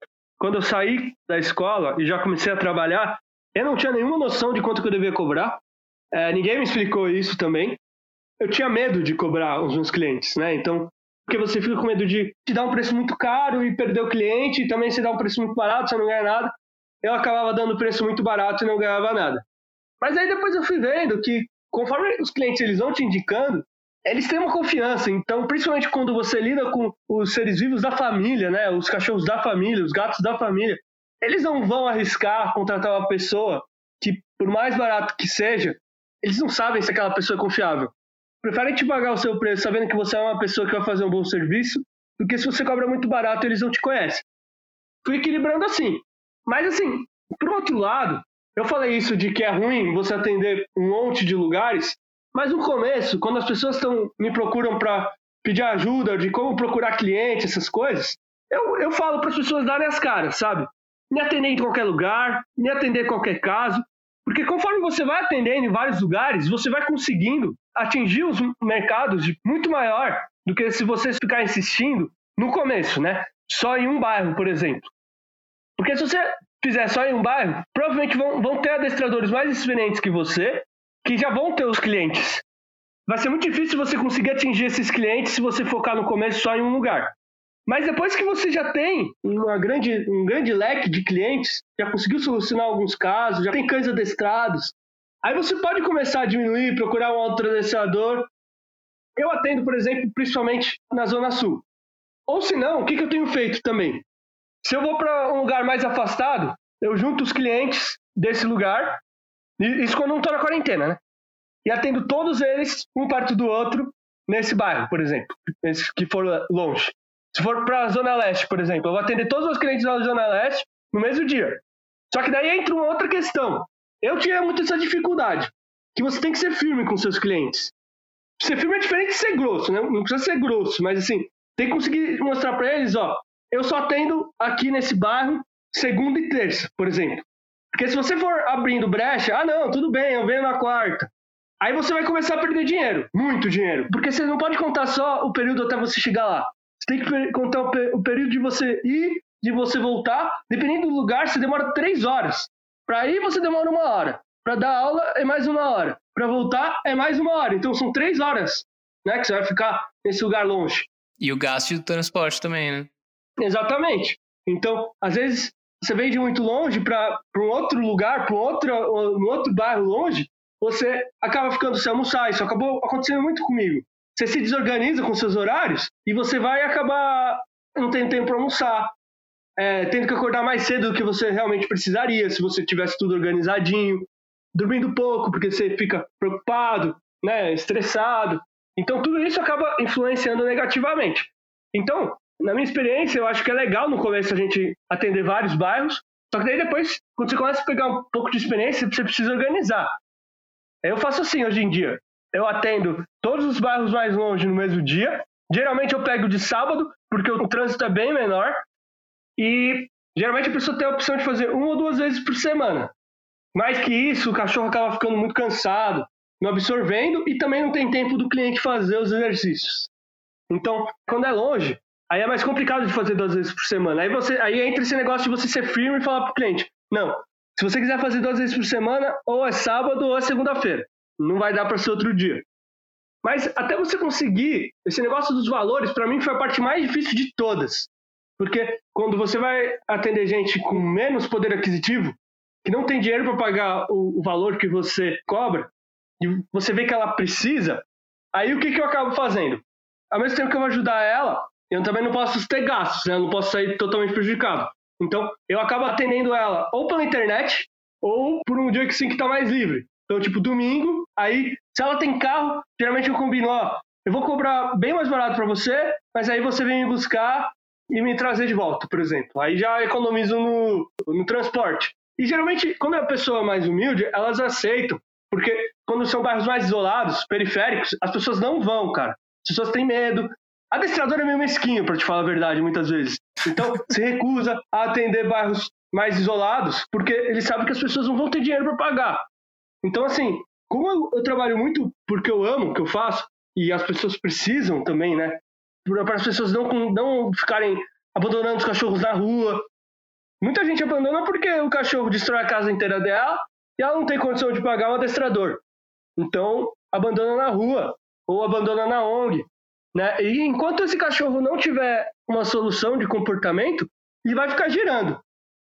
[0.41, 3.19] Quando eu saí da escola e já comecei a trabalhar,
[3.53, 5.59] eu não tinha nenhuma noção de quanto que eu devia cobrar.
[6.11, 7.75] É, ninguém me explicou isso também.
[8.39, 10.55] Eu tinha medo de cobrar os meus clientes, né?
[10.55, 10.89] Então,
[11.27, 14.09] porque você fica com medo de te dar um preço muito caro e perder o
[14.09, 16.51] cliente, e também se dar um preço muito barato, você não ganha nada.
[17.03, 19.45] Eu acabava dando preço muito barato e não ganhava nada.
[20.01, 23.63] Mas aí depois eu fui vendo que conforme os clientes eles vão te indicando,
[24.05, 25.09] eles têm uma confiança.
[25.11, 28.69] Então, principalmente quando você lida com os seres vivos da família, né?
[28.69, 30.77] Os cachorros da família, os gatos da família,
[31.21, 33.63] eles não vão arriscar contratar uma pessoa
[34.01, 35.75] que, por mais barato que seja,
[36.23, 37.91] eles não sabem se aquela pessoa é confiável.
[38.41, 41.05] Preferem te pagar o seu preço sabendo que você é uma pessoa que vai fazer
[41.05, 41.79] um bom serviço,
[42.19, 44.23] do que se você cobra muito barato eles não te conhecem.
[45.05, 45.99] Fui equilibrando assim.
[46.45, 47.05] Mas assim,
[47.39, 48.21] por outro lado,
[48.57, 51.95] eu falei isso de que é ruim você atender um monte de lugares,
[52.35, 55.11] mas no começo, quando as pessoas tão, me procuram para
[55.43, 58.17] pedir ajuda de como procurar cliente, essas coisas,
[58.49, 60.67] eu, eu falo para as pessoas darem as caras, sabe?
[61.11, 63.83] Me atender em qualquer lugar, me atender em qualquer caso,
[64.25, 69.69] porque conforme você vai atendendo em vários lugares, você vai conseguindo atingir os mercados muito
[69.69, 73.25] maior do que se você ficar insistindo no começo, né?
[73.51, 74.89] Só em um bairro, por exemplo.
[75.77, 76.17] Porque se você
[76.63, 80.63] fizer só em um bairro, provavelmente vão, vão ter adestradores mais experientes que você
[81.05, 82.41] que já vão ter os clientes.
[83.07, 86.55] Vai ser muito difícil você conseguir atingir esses clientes se você focar no começo só
[86.55, 87.13] em um lugar.
[87.67, 92.19] Mas depois que você já tem uma grande, um grande leque de clientes, já conseguiu
[92.19, 94.73] solucionar alguns casos, já tem cães adestrados,
[95.23, 98.27] aí você pode começar a diminuir, procurar um outro adestrador.
[99.17, 101.63] Eu atendo, por exemplo, principalmente na Zona Sul.
[102.27, 104.01] Ou se não, o que, que eu tenho feito também?
[104.65, 108.99] Se eu vou para um lugar mais afastado, eu junto os clientes desse lugar
[109.61, 110.97] Isso quando não tô na quarentena, né?
[111.65, 113.93] E atendo todos eles, um perto do outro,
[114.27, 116.91] nesse bairro, por exemplo, esses que foram longe.
[117.35, 119.99] Se for para a Zona Leste, por exemplo, eu vou atender todos os clientes da
[119.99, 121.59] Zona Leste no mesmo dia.
[122.13, 123.65] Só que daí entra uma outra questão.
[124.01, 125.49] Eu tinha muito essa dificuldade,
[125.95, 127.71] que você tem que ser firme com seus clientes.
[128.41, 129.79] Ser firme é diferente de ser grosso, né?
[129.79, 131.23] Não precisa ser grosso, mas assim,
[131.55, 133.15] tem que conseguir mostrar para eles, ó,
[133.51, 135.41] eu só atendo aqui nesse bairro
[135.73, 137.23] segunda e terça, por exemplo.
[137.71, 141.09] Porque se você for abrindo brecha, ah não, tudo bem, eu venho na quarta.
[141.61, 143.87] Aí você vai começar a perder dinheiro, muito dinheiro.
[143.91, 146.47] Porque você não pode contar só o período até você chegar lá.
[146.81, 150.41] Você tem que contar o, período de você ir, de você voltar.
[150.49, 152.49] Dependendo do lugar, você demora três horas.
[152.87, 154.19] Para ir, você demora uma hora.
[154.43, 155.97] Para dar aula, é mais uma hora.
[156.15, 157.53] Para voltar, é mais uma hora.
[157.53, 158.65] Então são três horas
[159.05, 160.85] né, que você vai ficar nesse lugar longe.
[161.19, 162.87] E o gasto do transporte também, né?
[163.39, 164.17] Exatamente.
[164.47, 165.51] Então, às vezes,
[165.83, 168.73] você vem de muito longe para um outro lugar, para um outro,
[169.17, 170.29] um outro bairro longe,
[170.61, 172.29] você acaba ficando sem almoçar.
[172.29, 173.81] Isso acabou acontecendo muito comigo.
[174.15, 177.41] Você se desorganiza com seus horários e você vai acabar
[177.75, 178.91] não tendo tempo para almoçar,
[179.57, 183.15] é, tendo que acordar mais cedo do que você realmente precisaria, se você tivesse tudo
[183.15, 184.05] organizadinho,
[184.53, 188.39] dormindo pouco, porque você fica preocupado, né, estressado.
[188.77, 191.31] Então, tudo isso acaba influenciando negativamente.
[191.73, 195.55] Então, na minha experiência, eu acho que é legal no começo a gente atender vários
[195.55, 196.01] bairros,
[196.33, 199.33] só que daí depois, quando você começa a pegar um pouco de experiência, você precisa
[199.33, 199.87] organizar.
[200.83, 201.99] Eu faço assim hoje em dia.
[202.33, 205.23] Eu atendo todos os bairros mais longe no mesmo dia.
[205.53, 208.53] Geralmente eu pego de sábado, porque o trânsito é bem menor.
[209.37, 212.89] E geralmente a pessoa tem a opção de fazer uma ou duas vezes por semana.
[213.55, 216.05] Mais que isso, o cachorro acaba ficando muito cansado,
[216.41, 219.89] não absorvendo e também não tem tempo do cliente fazer os exercícios.
[220.49, 221.77] Então, quando é longe,
[222.11, 224.01] aí é mais complicado de fazer duas vezes por semana.
[224.01, 227.15] Aí você, aí entra esse negócio de você ser firme e falar pro cliente: "Não,
[227.57, 230.85] se você quiser fazer duas vezes por semana, ou é sábado ou é segunda-feira.
[231.17, 232.43] Não vai dar para ser outro dia.
[233.23, 237.15] Mas até você conseguir, esse negócio dos valores, para mim foi a parte mais difícil
[237.15, 237.87] de todas.
[238.37, 242.13] Porque quando você vai atender gente com menos poder aquisitivo,
[242.65, 245.69] que não tem dinheiro para pagar o, o, valor que você cobra,
[246.19, 247.83] e você vê que ela precisa,
[248.33, 249.61] aí o que, que eu acabo fazendo?
[250.11, 253.15] Ao mesmo tempo que eu vou ajudar ela, eu também não posso ter gastos, né?
[253.15, 254.69] eu não posso sair totalmente prejudicado.
[255.01, 257.67] Então, eu acabo atendendo ela ou pela internet
[258.01, 259.85] ou por um dia que sim que tá mais livre.
[260.05, 264.75] Então, tipo, domingo, aí, se ela tem carro, geralmente eu combino, ó, eu vou cobrar
[264.77, 267.51] bem mais barato para você, mas aí você vem me buscar
[267.89, 269.39] e me trazer de volta, por exemplo.
[269.39, 271.93] Aí já economizo no, no transporte.
[272.19, 274.99] E geralmente, quando é a pessoa mais humilde, elas aceitam.
[275.31, 279.11] Porque quando são bairros mais isolados, periféricos, as pessoas não vão, cara.
[279.11, 280.29] As pessoas têm medo,
[280.71, 283.19] Adestrador é meio mesquinho, para te falar a verdade, muitas vezes.
[283.45, 288.15] Então, se recusa a atender bairros mais isolados, porque ele sabe que as pessoas não
[288.15, 289.25] vão ter dinheiro para pagar.
[289.83, 293.71] Então, assim, como eu, eu, trabalho muito porque eu amo o que eu faço, e
[293.71, 295.37] as pessoas precisam também, né?
[295.85, 297.77] Para as pessoas não, não ficarem
[298.15, 299.61] abandonando os cachorros na rua.
[300.41, 303.37] Muita gente abandona porque o cachorro destrói a casa inteira dela
[303.79, 305.59] e ela não tem condição de pagar um adestrador.
[306.17, 307.95] Então, abandona na rua
[308.27, 309.45] ou abandona na ONG.
[309.95, 310.21] Né?
[310.21, 313.87] E enquanto esse cachorro não tiver uma solução de comportamento,
[314.25, 315.19] ele vai ficar girando.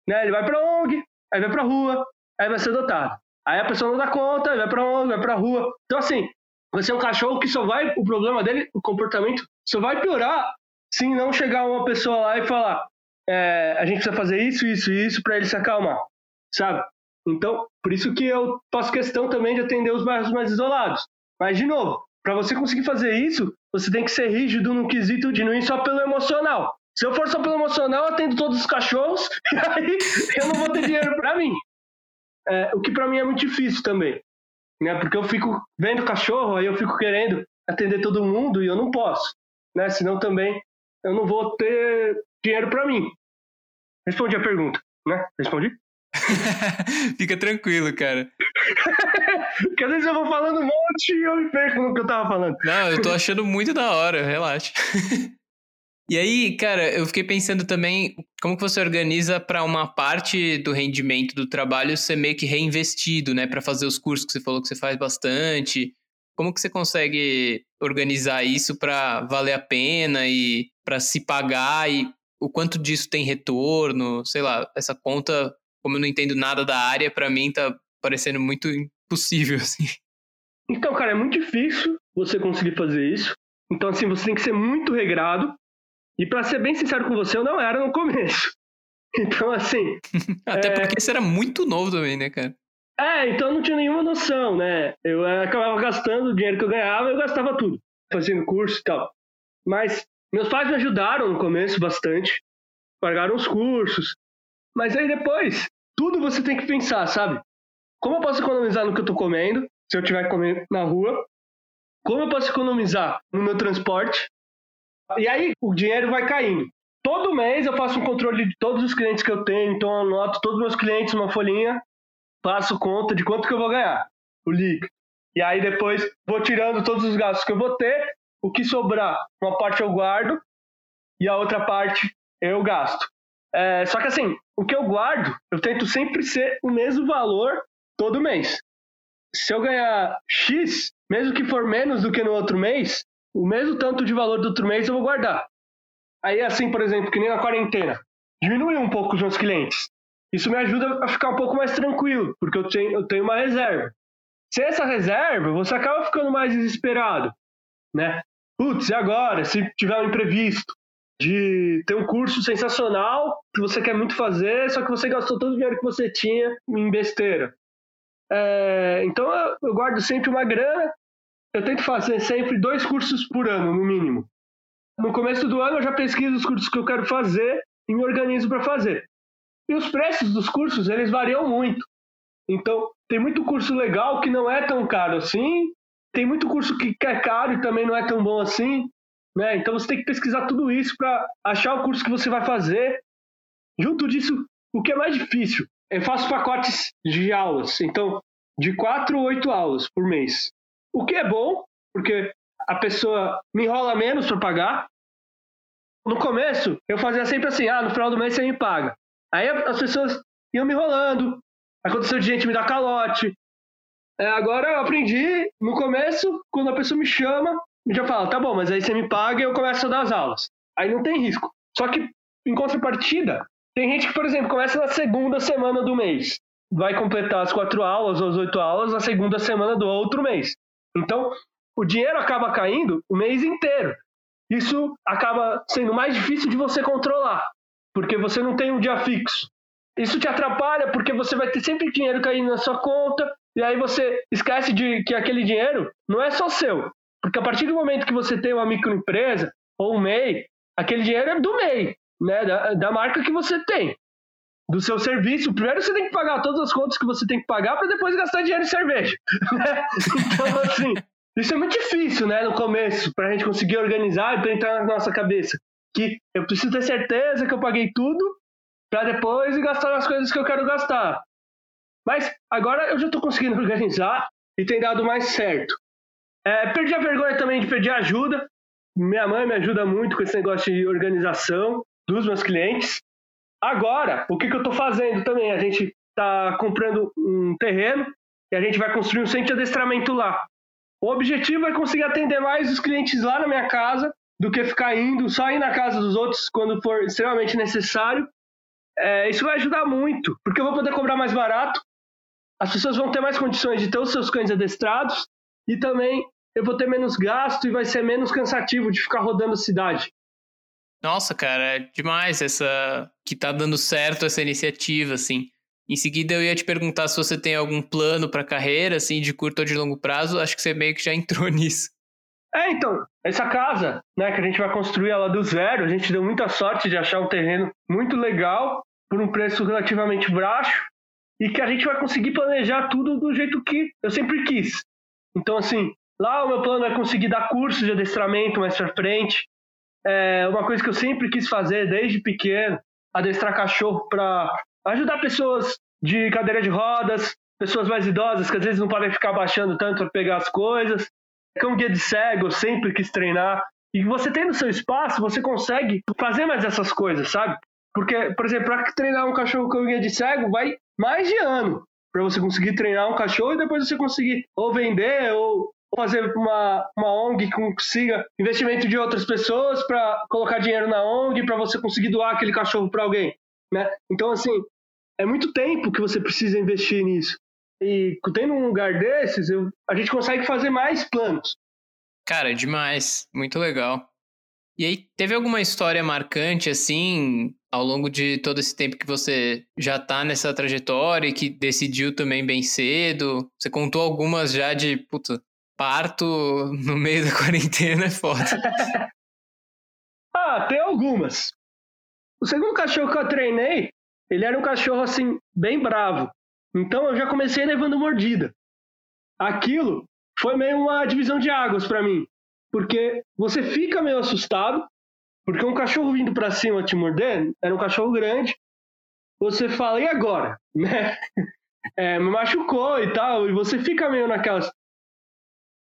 [0.08, 0.22] Né?
[0.22, 2.06] Ele vai para ONG, aí vai para rua,
[2.40, 3.18] aí vai ser adotado.
[3.46, 5.72] Aí a pessoa não dá conta, vai para ONG, vai para rua.
[5.86, 6.28] Então, assim,
[6.72, 10.54] você é um cachorro que só vai, o problema dele, o comportamento, só vai piorar
[10.92, 12.86] se não chegar uma pessoa lá e falar:
[13.28, 15.98] é, a gente precisa fazer isso, isso e isso para ele se acalmar,
[16.54, 16.82] sabe?
[17.26, 21.06] Então, por isso que eu faço questão também de atender os bairros mais isolados.
[21.40, 25.32] Mas, de novo, para você conseguir fazer isso, você tem que ser rígido no quesito
[25.32, 26.76] de não ir só pelo emocional.
[26.96, 29.98] Se eu for só pelo emocional, eu atendo todos os cachorros e aí
[30.36, 31.52] eu não vou ter dinheiro para mim.
[32.48, 34.20] É, o que para mim é muito difícil também,
[34.82, 34.98] né?
[34.98, 38.90] Porque eu fico vendo cachorro, aí eu fico querendo atender todo mundo e eu não
[38.90, 39.34] posso,
[39.76, 39.90] né?
[39.90, 40.60] Senão também
[41.04, 43.08] eu não vou ter dinheiro para mim.
[44.06, 45.26] Respondi a pergunta, né?
[45.38, 45.76] Respondi?
[47.18, 48.30] Fica tranquilo, cara.
[49.62, 52.06] Porque às vezes eu vou falando um monte e eu me perco no que eu
[52.06, 52.56] tava falando.
[52.64, 54.72] Não, eu tô achando muito da hora, relaxa.
[56.10, 60.72] E aí, cara, eu fiquei pensando também como que você organiza para uma parte do
[60.72, 64.62] rendimento do trabalho ser meio que reinvestido, né, para fazer os cursos que você falou
[64.62, 65.92] que você faz bastante.
[66.34, 72.10] Como que você consegue organizar isso para valer a pena e para se pagar e
[72.40, 74.24] o quanto disso tem retorno?
[74.24, 78.40] Sei lá, essa conta, como eu não entendo nada da área, para mim tá parecendo
[78.40, 79.84] muito impossível assim.
[80.70, 83.34] Então, cara, é muito difícil você conseguir fazer isso.
[83.72, 85.54] Então, assim, você tem que ser muito regrado.
[86.18, 88.52] E para ser bem sincero com você, eu não era no começo.
[89.18, 89.98] Então, assim.
[90.46, 90.74] Até é...
[90.74, 92.54] porque você era muito novo também, né, cara?
[93.00, 94.92] É, então eu não tinha nenhuma noção, né?
[95.02, 97.78] Eu acabava gastando o dinheiro que eu ganhava, eu gastava tudo,
[98.12, 99.10] fazendo curso e tal.
[99.66, 102.42] Mas meus pais me ajudaram no começo bastante,
[103.00, 104.14] pagaram os cursos.
[104.78, 105.66] Mas aí depois,
[105.98, 107.40] tudo você tem que pensar, sabe?
[108.00, 111.26] Como eu posso economizar no que eu tô comendo, se eu estiver comendo na rua?
[112.06, 114.28] Como eu posso economizar no meu transporte?
[115.16, 116.68] E aí o dinheiro vai caindo.
[117.02, 120.00] Todo mês eu faço um controle de todos os clientes que eu tenho, então eu
[120.02, 121.82] anoto todos os meus clientes numa folhinha,
[122.46, 124.06] faço conta de quanto que eu vou ganhar,
[124.46, 124.92] o líquido.
[125.34, 129.26] E aí depois vou tirando todos os gastos que eu vou ter, o que sobrar,
[129.42, 130.40] uma parte eu guardo
[131.20, 133.04] e a outra parte eu gasto.
[133.52, 137.62] É, só que assim, o que eu guardo, eu tento sempre ser o mesmo valor
[137.96, 138.60] todo mês.
[139.32, 143.78] Se eu ganhar X, mesmo que for menos do que no outro mês, o mesmo
[143.78, 145.46] tanto de valor do outro mês eu vou guardar.
[146.24, 148.00] Aí assim, por exemplo, que nem na quarentena,
[148.42, 149.88] diminuiu um pouco os meus clientes.
[150.34, 153.36] Isso me ajuda a ficar um pouco mais tranquilo, porque eu tenho, eu tenho uma
[153.36, 153.92] reserva.
[154.52, 157.32] Sem essa reserva, você acaba ficando mais desesperado,
[157.94, 158.22] né?
[158.58, 159.44] Putz, e agora?
[159.44, 160.74] Se tiver um imprevisto
[161.20, 165.52] de ter um curso sensacional que você quer muito fazer, só que você gastou todo
[165.52, 167.54] o dinheiro que você tinha em besteira.
[168.30, 170.92] É, então eu, eu guardo sempre uma grana.
[171.54, 174.28] Eu tento fazer sempre dois cursos por ano, no mínimo.
[174.98, 178.04] No começo do ano eu já pesquiso os cursos que eu quero fazer e me
[178.04, 179.08] organizo para fazer.
[179.68, 181.84] E os preços dos cursos, eles variam muito.
[182.48, 185.72] Então, tem muito curso legal que não é tão caro assim,
[186.12, 188.88] tem muito curso que é caro e também não é tão bom assim,
[189.38, 189.56] né?
[189.56, 193.00] Então você tem que pesquisar tudo isso para achar o curso que você vai fazer.
[193.78, 195.64] Junto disso, o que é mais difícil?
[195.88, 198.20] Eu faço pacotes de aulas, então
[198.58, 200.50] de quatro ou oito aulas por mês.
[200.92, 202.32] O que é bom, porque
[202.68, 204.86] a pessoa me enrola menos para pagar.
[206.04, 208.96] No começo, eu fazia sempre assim: ah, no final do mês você me paga.
[209.32, 210.20] Aí as pessoas
[210.52, 211.38] iam me enrolando,
[211.86, 213.32] aconteceu de gente me dar calote.
[214.20, 218.38] É, agora eu aprendi, no começo, quando a pessoa me chama, eu já fala, tá
[218.38, 220.50] bom, mas aí você me paga e eu começo a dar as aulas.
[220.78, 221.50] Aí não tem risco.
[221.76, 222.08] Só que,
[222.46, 226.38] em contrapartida, tem gente que, por exemplo, começa na segunda semana do mês.
[226.72, 230.54] Vai completar as quatro aulas ou as oito aulas na segunda semana do outro mês.
[230.96, 231.32] Então,
[231.76, 233.94] o dinheiro acaba caindo o mês inteiro.
[234.50, 237.48] Isso acaba sendo mais difícil de você controlar
[237.98, 239.48] porque você não tem um dia fixo.
[239.98, 243.76] Isso te atrapalha porque você vai ter sempre dinheiro caindo na sua conta e aí
[243.76, 246.92] você esquece de que aquele dinheiro não é só seu.
[247.22, 251.30] Porque a partir do momento que você tem uma microempresa ou um MEI, aquele dinheiro
[251.30, 252.44] é do MEI, né?
[252.44, 253.96] da, da marca que você tem,
[254.70, 255.52] do seu serviço.
[255.52, 258.14] Primeiro você tem que pagar todas as contas que você tem que pagar para depois
[258.16, 259.16] gastar dinheiro em cerveja.
[259.52, 259.86] Né?
[260.34, 260.94] Então, assim,
[261.36, 264.80] isso é muito difícil, né, no começo, para a gente conseguir organizar e para entrar
[264.80, 265.58] na nossa cabeça
[265.94, 268.24] que eu preciso ter certeza que eu paguei tudo
[268.90, 271.22] para depois gastar as coisas que eu quero gastar.
[272.06, 274.28] Mas agora eu já estou conseguindo organizar
[274.58, 275.74] e tem dado mais certo.
[276.46, 278.48] É, perdi a vergonha também de pedir ajuda.
[278.96, 283.00] Minha mãe me ajuda muito com esse negócio de organização dos meus clientes.
[283.62, 285.52] Agora, o que, que eu estou fazendo também?
[285.52, 288.06] A gente está comprando um terreno
[288.52, 290.46] e a gente vai construir um centro de adestramento lá.
[291.00, 294.96] O objetivo é conseguir atender mais os clientes lá na minha casa do que ficar
[294.96, 298.28] indo só ir na casa dos outros quando for extremamente necessário.
[298.98, 301.80] É, isso vai ajudar muito, porque eu vou poder cobrar mais barato,
[302.60, 305.28] as pessoas vão ter mais condições de ter os seus cães adestrados
[305.68, 306.24] e também
[306.56, 310.10] eu vou ter menos gasto e vai ser menos cansativo de ficar rodando a cidade.
[311.02, 315.46] Nossa, cara, é demais essa que tá dando certo essa iniciativa, assim.
[315.88, 319.32] Em seguida eu ia te perguntar se você tem algum plano para carreira, assim, de
[319.32, 320.40] curto ou de longo prazo.
[320.40, 321.90] Acho que você meio que já entrou nisso.
[322.54, 326.10] É, então, essa casa, né, que a gente vai construir ela do zero, a gente
[326.10, 330.84] deu muita sorte de achar um terreno muito legal, por um preço relativamente baixo,
[331.40, 334.82] e que a gente vai conseguir planejar tudo do jeito que eu sempre quis.
[335.38, 339.48] Então, assim, lá o meu plano é conseguir dar cursos de adestramento mais pra frente.
[340.06, 342.78] É uma coisa que eu sempre quis fazer desde pequeno,
[343.14, 344.50] adestrar cachorro para
[344.86, 349.32] ajudar pessoas de cadeira de rodas, pessoas mais idosas que às vezes não podem ficar
[349.32, 351.08] baixando tanto para pegar as coisas
[351.58, 353.62] cão guia de cego, eu sempre quis treinar.
[353.92, 357.56] E você tem no seu espaço, você consegue fazer mais essas coisas, sabe?
[357.94, 361.82] Porque, por exemplo, para treinar um cachorro com guia de cego, vai mais de ano
[362.12, 366.88] para você conseguir treinar um cachorro e depois você conseguir ou vender ou fazer uma,
[366.96, 371.80] uma ONG que consiga investimento de outras pessoas para colocar dinheiro na ONG para você
[371.80, 373.34] conseguir doar aquele cachorro para alguém,
[373.72, 373.90] né?
[374.10, 374.50] Então, assim,
[375.18, 377.38] é muito tempo que você precisa investir nisso.
[377.82, 381.56] E tendo um lugar desses, eu, a gente consegue fazer mais planos.
[382.26, 383.26] Cara, demais.
[383.34, 384.06] Muito legal.
[384.78, 389.64] E aí, teve alguma história marcante, assim, ao longo de todo esse tempo que você
[389.78, 393.50] já tá nessa trajetória e que decidiu também bem cedo?
[393.58, 395.42] Você contou algumas já de, puta,
[395.76, 396.24] parto
[396.84, 398.44] no meio da quarentena é foda.
[400.34, 401.52] ah, tem algumas.
[402.40, 403.90] O segundo cachorro que eu treinei,
[404.30, 406.30] ele era um cachorro assim, bem bravo.
[406.74, 408.52] Então eu já comecei levando mordida.
[409.38, 410.04] Aquilo
[410.38, 412.26] foi meio uma divisão de águas para mim,
[412.70, 414.86] porque você fica meio assustado,
[415.48, 418.54] porque um cachorro vindo para cima te morder, era um cachorro grande.
[419.40, 420.58] Você fala, e agora?
[420.76, 421.16] Né?
[421.96, 424.70] É, me machucou e tal, e você fica meio naquelas.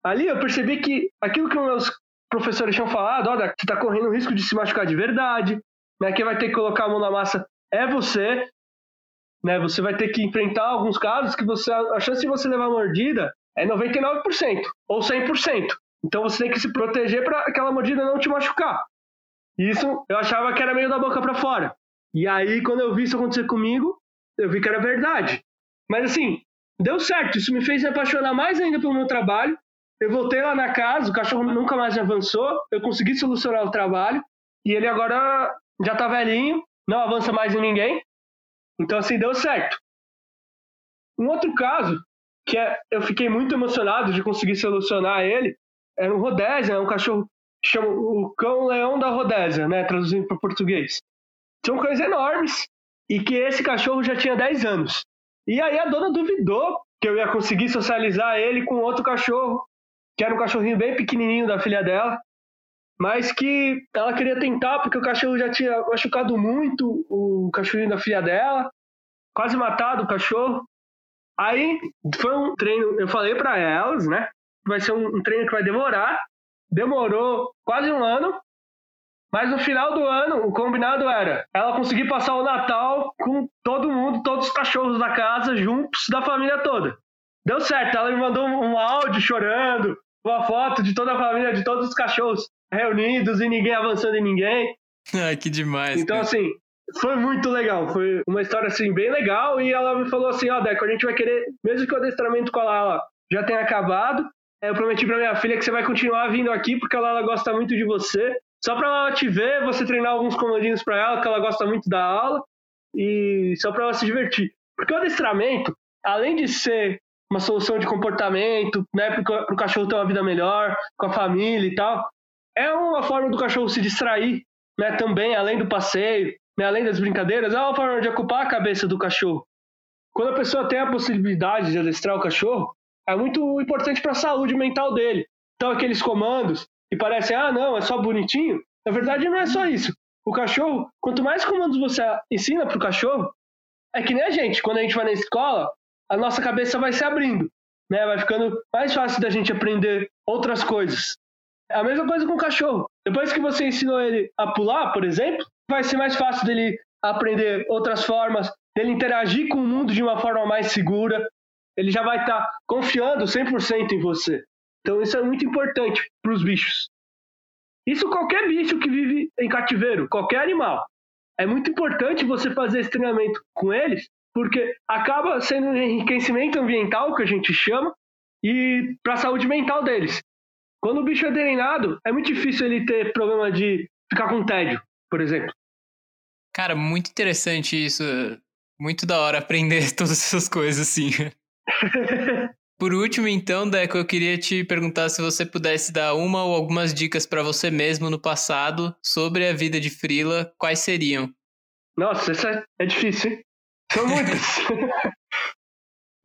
[0.04, 1.88] Ali eu percebi que aquilo que meus
[2.28, 5.60] professores tinham falado, olha, você está correndo o risco de se machucar de verdade,
[6.00, 6.10] né?
[6.10, 8.48] Quem vai ter que colocar a mão na massa é você,
[9.44, 9.60] né?
[9.60, 13.32] Você vai ter que enfrentar alguns casos que você a chance de você levar mordida
[13.56, 15.68] é 99% ou 100%.
[16.04, 18.82] Então você tem que se proteger para aquela mordida não te machucar.
[19.58, 21.74] Isso eu achava que era meio da boca para fora.
[22.12, 23.98] E aí quando eu vi isso acontecer comigo,
[24.38, 25.42] eu vi que era verdade.
[25.90, 26.40] Mas assim,
[26.80, 27.38] deu certo.
[27.38, 29.58] Isso me fez me apaixonar mais ainda pelo meu trabalho.
[30.00, 32.60] Eu voltei lá na casa, o cachorro nunca mais avançou.
[32.70, 34.22] Eu consegui solucionar o trabalho.
[34.66, 38.02] E ele agora já tá velhinho, não avança mais em ninguém.
[38.80, 39.78] Então, assim, deu certo.
[41.18, 42.02] Um outro caso,
[42.46, 45.56] que é, eu fiquei muito emocionado de conseguir solucionar ele,
[45.96, 47.28] era um Rodésia, é um cachorro
[47.66, 50.98] chama o cão-leão da Rodésia, né, traduzindo para português.
[51.64, 52.66] São cães enormes
[53.08, 55.04] e que esse cachorro já tinha 10 anos.
[55.46, 59.64] E aí a dona duvidou que eu ia conseguir socializar ele com outro cachorro,
[60.16, 62.20] que era um cachorrinho bem pequenininho da filha dela
[62.98, 67.98] mas que ela queria tentar porque o cachorro já tinha machucado muito o cachorrinho da
[67.98, 68.70] filha dela,
[69.34, 70.64] quase matado o cachorro.
[71.38, 71.78] Aí
[72.16, 74.28] foi um treino, eu falei para elas, né?
[74.66, 76.18] Vai ser um, um treino que vai demorar.
[76.70, 78.34] Demorou quase um ano,
[79.32, 83.90] mas no final do ano, o combinado era ela conseguir passar o Natal com todo
[83.90, 86.96] mundo, todos os cachorros da casa, juntos, da família toda.
[87.46, 91.64] Deu certo, ela me mandou um áudio chorando, uma foto de toda a família, de
[91.64, 94.74] todos os cachorros reunidos e ninguém avançando em ninguém.
[95.14, 96.00] Ai, que demais.
[96.00, 96.26] Então, cara.
[96.26, 96.50] assim,
[97.00, 97.88] foi muito legal.
[97.88, 99.60] Foi uma história, assim, bem legal.
[99.60, 101.96] E ela me falou assim: Ó, oh, Deco, a gente vai querer, mesmo que o
[101.96, 104.28] adestramento com a Lala já tenha acabado,
[104.68, 107.52] eu prometi pra minha filha que você vai continuar vindo aqui porque a Lala gosta
[107.52, 108.36] muito de você.
[108.64, 111.88] Só pra ela te ver, você treinar alguns comandinhos pra ela, que ela gosta muito
[111.88, 112.42] da aula.
[112.94, 114.52] E só pra ela se divertir.
[114.76, 117.00] Porque o adestramento, além de ser
[117.30, 121.66] uma solução de comportamento, né, para o cachorro ter uma vida melhor, com a família
[121.66, 122.08] e tal,
[122.56, 124.42] é uma forma do cachorro se distrair,
[124.78, 128.48] né, também, além do passeio, né, além das brincadeiras, é uma forma de ocupar a
[128.48, 129.44] cabeça do cachorro.
[130.12, 132.72] Quando a pessoa tem a possibilidade de adestrar o cachorro,
[133.08, 135.26] é muito importante para a saúde mental dele.
[135.56, 139.66] Então, aqueles comandos que parecem, ah, não, é só bonitinho, na verdade não é só
[139.66, 139.92] isso.
[140.26, 143.32] O cachorro, quanto mais comandos você ensina para o cachorro,
[143.94, 145.70] é que nem a gente, quando a gente vai na escola,
[146.10, 147.48] a nossa cabeça vai se abrindo,
[147.90, 148.04] né?
[148.06, 151.16] Vai ficando mais fácil da gente aprender outras coisas.
[151.70, 152.88] É a mesma coisa com o cachorro.
[153.06, 157.66] Depois que você ensinou ele a pular, por exemplo, vai ser mais fácil dele aprender
[157.68, 161.26] outras formas, dele interagir com o mundo de uma forma mais segura.
[161.76, 164.44] Ele já vai estar tá confiando 100% em você.
[164.80, 166.88] Então isso é muito importante para os bichos.
[167.86, 170.86] Isso qualquer bicho que vive em cativeiro, qualquer animal.
[171.38, 177.14] É muito importante você fazer esse treinamento com eles, porque acaba sendo um enriquecimento ambiental,
[177.14, 177.94] que a gente chama,
[178.42, 180.20] e para a saúde mental deles.
[180.82, 184.80] Quando o bicho é treinado, é muito difícil ele ter problema de ficar com tédio,
[185.10, 185.52] por exemplo.
[186.54, 188.04] Cara, muito interessante isso.
[188.78, 191.10] Muito da hora aprender todas essas coisas assim.
[192.78, 196.92] Por último, então, Deco, eu queria te perguntar se você pudesse dar uma ou algumas
[196.92, 201.32] dicas para você mesmo no passado sobre a vida de Frila, quais seriam?
[201.96, 203.44] Nossa, essa é difícil, hein?
[203.92, 204.40] São muitas.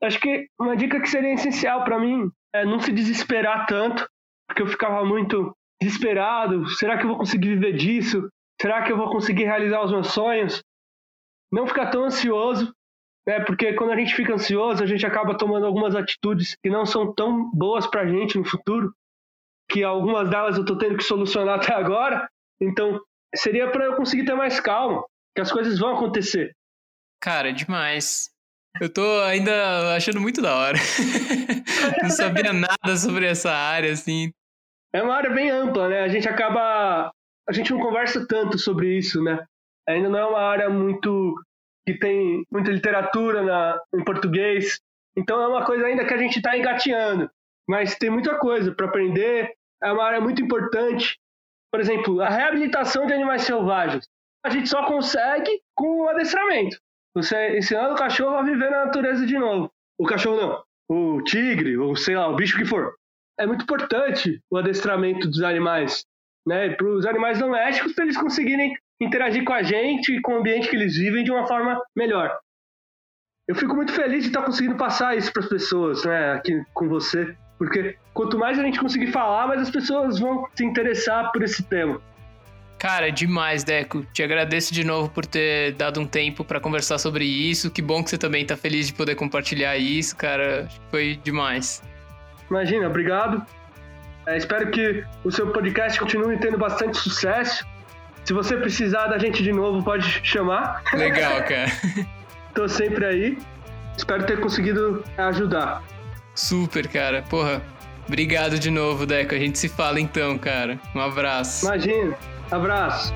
[0.02, 4.08] Acho que uma dica que seria essencial para mim é não se desesperar tanto
[4.48, 6.68] porque eu ficava muito desesperado.
[6.70, 8.28] Será que eu vou conseguir viver disso?
[8.60, 10.64] Será que eu vou conseguir realizar os meus sonhos?
[11.52, 12.74] Não ficar tão ansioso,
[13.30, 13.40] né?
[13.42, 17.14] Porque quando a gente fica ansioso, a gente acaba tomando algumas atitudes que não são
[17.14, 18.92] tão boas para a gente no futuro,
[19.70, 22.28] que algumas delas eu estou tendo que solucionar até agora.
[22.60, 23.00] Então,
[23.36, 25.04] seria para eu conseguir ter mais calma,
[25.36, 26.56] que as coisas vão acontecer.
[27.22, 28.32] Cara, demais.
[28.82, 30.80] Eu tô ainda achando muito da hora.
[32.02, 34.32] não sabia nada sobre essa área, assim.
[34.92, 36.02] É uma área bem ampla, né?
[36.02, 37.12] A gente acaba.
[37.48, 39.46] A gente não conversa tanto sobre isso, né?
[39.88, 41.36] Ainda não é uma área muito.
[41.94, 44.80] Que tem muita literatura na, em português.
[45.18, 47.30] Então é uma coisa ainda que a gente está engateando.
[47.68, 49.52] Mas tem muita coisa para aprender.
[49.82, 51.18] É uma área muito importante.
[51.72, 54.08] Por exemplo, a reabilitação de animais selvagens.
[54.46, 56.78] a gente só consegue com o adestramento.
[57.16, 59.72] Você ensinando o cachorro a viver na natureza de novo.
[59.98, 62.94] O cachorro não, o tigre, ou sei lá, o bicho que for.
[63.38, 66.06] É muito importante o adestramento dos animais,
[66.48, 66.70] né?
[66.70, 70.70] Para os animais domésticos, para eles conseguirem interagir com a gente e com o ambiente
[70.70, 72.38] que eles vivem de uma forma melhor.
[73.48, 76.88] Eu fico muito feliz de estar conseguindo passar isso para as pessoas, né, aqui com
[76.88, 81.42] você, porque quanto mais a gente conseguir falar, mais as pessoas vão se interessar por
[81.42, 82.00] esse tema.
[82.78, 84.06] Cara, demais, Deco.
[84.14, 87.70] Te agradeço de novo por ter dado um tempo para conversar sobre isso.
[87.70, 90.66] Que bom que você também tá feliz de poder compartilhar isso, cara.
[90.90, 91.84] Foi demais.
[92.50, 93.46] Imagina, obrigado.
[94.26, 97.66] É, espero que o seu podcast continue tendo bastante sucesso.
[98.30, 100.84] Se você precisar da gente de novo, pode chamar.
[100.94, 101.72] Legal, cara.
[102.54, 103.38] Tô sempre aí.
[103.98, 105.82] Espero ter conseguido ajudar.
[106.36, 107.24] Super, cara.
[107.28, 107.60] Porra,
[108.08, 109.34] obrigado de novo, Deco.
[109.34, 110.80] A gente se fala então, cara.
[110.94, 111.66] Um abraço.
[111.66, 112.16] Imagina.
[112.52, 113.12] Abraço.